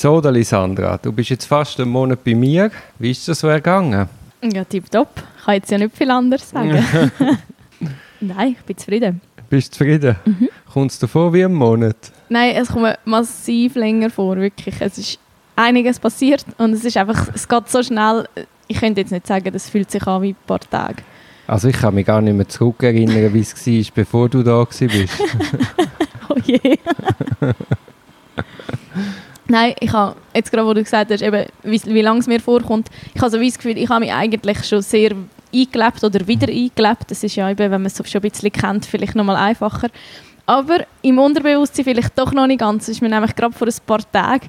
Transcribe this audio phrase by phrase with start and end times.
[0.00, 2.70] So, Lisandra, du bist jetzt fast einen Monat bei mir.
[3.00, 4.08] Wie ist das so ergangen?
[4.40, 5.08] Ja, tipptopp.
[5.38, 6.70] Ich kann jetzt ja nicht viel anderes sagen.
[8.20, 9.20] Nein, ich bin zufrieden.
[9.50, 10.14] Bist du zufrieden?
[10.24, 10.50] Mhm.
[10.72, 11.96] Kommt es dir vor wie ein Monat?
[12.28, 14.76] Nein, es kommt mir massiv länger vor, wirklich.
[14.78, 15.18] Es ist
[15.56, 18.28] einiges passiert und es ist einfach, es geht so schnell.
[18.68, 21.02] Ich könnte jetzt nicht sagen, das fühlt sich an wie ein paar Tage.
[21.48, 24.80] Also ich kann mich gar nicht mehr zurückerinnern, wie es war, bevor du da warst.
[26.28, 26.78] oh je.
[29.48, 32.40] Nein, ich habe jetzt gerade, wo du gesagt hast, eben, wie, wie lange es mir
[32.40, 35.12] vorkommt, ich habe so das Gefühl, ich habe mich eigentlich schon sehr
[35.54, 37.10] eingelebt oder wieder eingelebt.
[37.10, 39.88] Das ist ja eben, wenn man es schon ein bisschen kennt, vielleicht noch mal einfacher.
[40.44, 42.86] Aber im Unterbewusstsein vielleicht doch noch nicht ganz.
[42.86, 44.48] Das ist mir nämlich gerade vor ein paar Tagen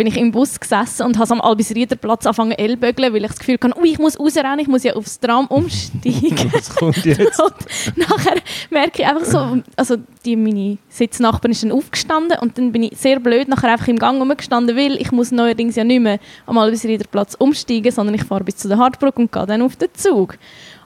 [0.00, 3.58] bin ich im Bus gesessen und habe am Albisriederplatz angefangen ellbögeln, weil ich das Gefühl
[3.62, 6.50] hatte, ich muss rausrennen, ich muss ja aufs Tram umsteigen.
[6.52, 7.38] Was kommt jetzt?
[7.42, 12.72] und nachher merke ich einfach so, also die, meine Sitznachbarin ist dann aufgestanden und dann
[12.72, 16.00] bin ich sehr blöd nachher einfach im Gang rumgestanden, weil ich muss neuerdings ja nicht
[16.00, 19.76] mehr am Albisriederplatz umsteigen, sondern ich fahre bis zu der Hartbrücke und gehe dann auf
[19.76, 20.36] den Zug.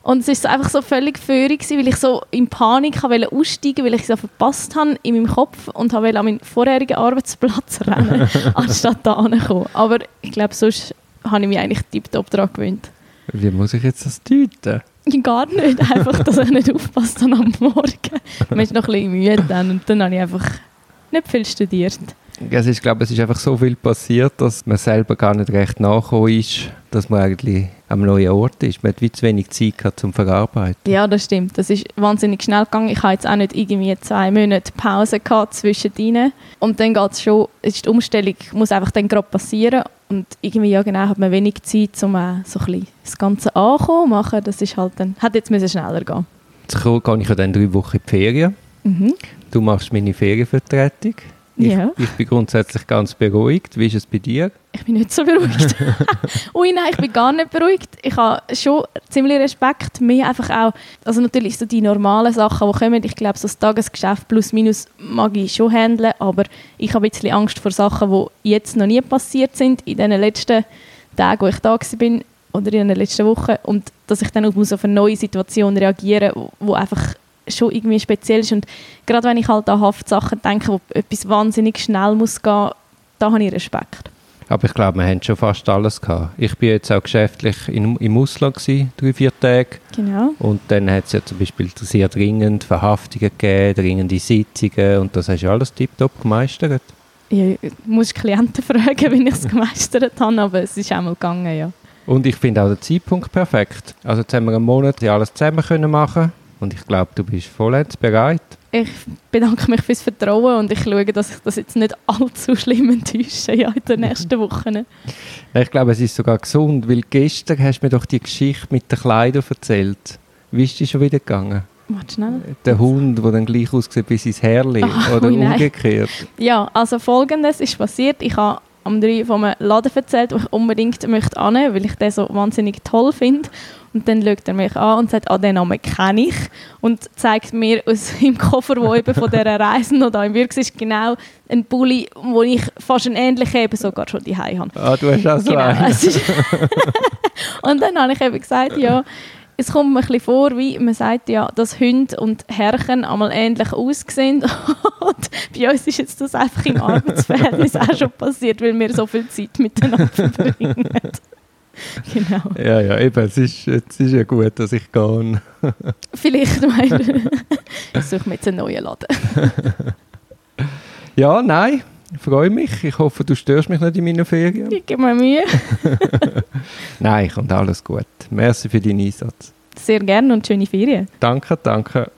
[0.02, 3.94] Und es war einfach so völlig feurig, weil ich so in Panik wollte aussteigen, weil
[3.94, 8.28] ich es so verpasst habe in meinem Kopf und wollte an meinen vorherigen Arbeitsplatz rennen,
[8.54, 9.66] anstatt da anzukommen.
[9.72, 12.90] Aber ich glaube, sonst habe ich mich eigentlich tiptop daran gewöhnt.
[13.32, 14.82] Wie muss ich jetzt das deuten?
[15.22, 18.20] Gar nicht, einfach, dass ich nicht aufpasst habe am Morgen.
[18.50, 20.46] Man ist noch ein bisschen müde dann und dann habe ich einfach
[21.10, 21.98] nicht viel studiert.
[22.50, 25.78] Also ich glaube, es ist einfach so viel passiert, dass man selber gar nicht recht
[25.78, 28.82] nachgekommen ist, dass man eigentlich am neuen Ort ist.
[28.82, 30.90] Man hat wie zu wenig Zeit gehabt zum Verarbeiten.
[30.90, 31.56] Ja, das stimmt.
[31.56, 32.88] Das ist wahnsinnig schnell gegangen.
[32.88, 36.32] Ich habe jetzt auch nicht irgendwie zwei Monate Pause gehabt zwischendrin.
[36.58, 39.84] Und dann geht es schon, ist die Umstellung muss einfach dann gerade passieren.
[40.08, 44.10] Und irgendwie, ja genau, hat man wenig Zeit, um äh, so ein das Ganze anzukommen,
[44.10, 44.40] machen.
[44.44, 46.26] Das ist halt dann, hat jetzt müssen schneller gehen.
[46.62, 48.56] Jetzt gehe ich ja dann drei Wochen in die Ferien.
[48.84, 49.14] Mhm.
[49.50, 51.14] Du machst meine Ferienvertretung.
[51.56, 51.92] Ich, ja.
[51.96, 53.78] ich bin grundsätzlich ganz beruhigt.
[53.78, 54.50] Wie ist es bei dir?
[54.72, 55.76] Ich bin nicht so beruhigt.
[56.54, 57.96] Ui, nein, ich bin gar nicht beruhigt.
[58.02, 60.00] Ich habe schon ziemlich Respekt.
[60.00, 60.72] Mehr einfach auch,
[61.04, 63.04] also natürlich so die normalen Sachen, die kommen.
[63.04, 66.42] Ich glaube, so das Tagesgeschäft plus minus mag ich schon handeln, aber
[66.76, 68.10] ich habe ein bisschen Angst vor Sachen,
[68.42, 70.64] die jetzt noch nie passiert sind, in den letzten
[71.16, 72.20] Tagen, wo ich da war
[72.52, 73.54] oder in den letzten Wochen.
[73.62, 77.14] Und dass ich dann auch auf eine neue Situation reagieren muss, wo einfach
[77.48, 78.52] schon irgendwie speziell ist.
[78.52, 78.66] Und
[79.06, 82.70] gerade wenn ich halt an Haftsachen denke, wo etwas wahnsinnig schnell muss gehen,
[83.18, 84.10] da habe ich Respekt.
[84.48, 86.34] Aber ich glaube, wir haben schon fast alles gehabt.
[86.36, 89.78] Ich bin jetzt auch geschäftlich in, im Ausland gewesen, drei, vier Tage.
[89.96, 90.34] Genau.
[90.38, 95.28] Und dann hat es ja zum Beispiel sehr dringend Verhaftungen gegeben, dringende Sitzungen und das
[95.28, 96.82] hast du alles tiptop gemeistert.
[97.30, 101.56] Ja, ich muss Klienten fragen, wie ich es gemeistert habe, aber es ist einmal gegangen,
[101.56, 101.72] ja.
[102.06, 103.94] Und ich finde auch den Zeitpunkt perfekt.
[104.04, 107.46] Also jetzt haben wir einen Monat alles zusammen können machen und ich glaube, du bist
[107.46, 108.42] vollends bereit.
[108.70, 108.88] Ich
[109.30, 113.54] bedanke mich fürs Vertrauen und ich schaue, dass ich das jetzt nicht allzu schlimm enttäusche
[113.54, 114.84] ja, in den nächsten Wochen.
[115.54, 118.90] Ich glaube, es ist sogar gesund, weil gestern hast du mir doch die Geschichte mit
[118.90, 120.18] den Kleidern erzählt.
[120.50, 121.62] Wie ist die schon wieder gegangen?
[121.88, 122.40] Warte schnell.
[122.64, 126.10] Der Hund, der dann gleich aussieht wie sein Herrli Ach, oder umgekehrt.
[126.38, 128.22] Ja, also folgendes ist passiert.
[128.22, 131.94] Ich habe am 3 von einem Laden erzählt, wo ich unbedingt möchte annehmen, weil ich
[131.96, 133.48] den so wahnsinnig toll finde.
[133.92, 136.34] Und dann schaut er mich an und sagt, ah, den Namen kenne ich.
[136.80, 140.56] Und zeigt mir aus seinem Koffer, wo eben von dieser Reise noch da im Wirks
[140.56, 141.14] ist, genau
[141.48, 144.70] ein Pulli, wo ich fast einen ähnlichen eben sogar schon die habe.
[144.74, 145.62] Ah, du hast auch so genau.
[145.62, 145.94] einen.
[147.62, 149.04] und dann habe ich eben gesagt, ja,
[149.56, 153.30] es kommt mir ein bisschen vor, wie man sagt ja, dass Hunde und Herren einmal
[153.32, 154.42] ähnlich aussehen.
[155.00, 159.06] und bei uns ist jetzt das einfach im Arbeitsverhältnis auch schon passiert, weil wir so
[159.06, 160.88] viel Zeit miteinander verbringen.
[162.12, 162.42] genau.
[162.56, 165.42] Ja, ja, eben, es ist, es ist ja gut, dass ich gehe.
[166.14, 167.30] Vielleicht, meine
[167.94, 169.08] ich suche mir jetzt einen neuen Laden.
[171.16, 171.82] ja, nein,
[172.18, 172.84] freue mich.
[172.84, 174.70] Ich hoffe, du störst mich nicht in meiner Ferien.
[174.72, 175.44] Ich gebe mir Mühe.
[177.00, 178.06] nein, kommt alles gut.
[178.30, 179.52] Merci für deinen Einsatz.
[179.76, 181.08] Sehr gerne und schöne Ferien.
[181.20, 182.10] Danke, danke.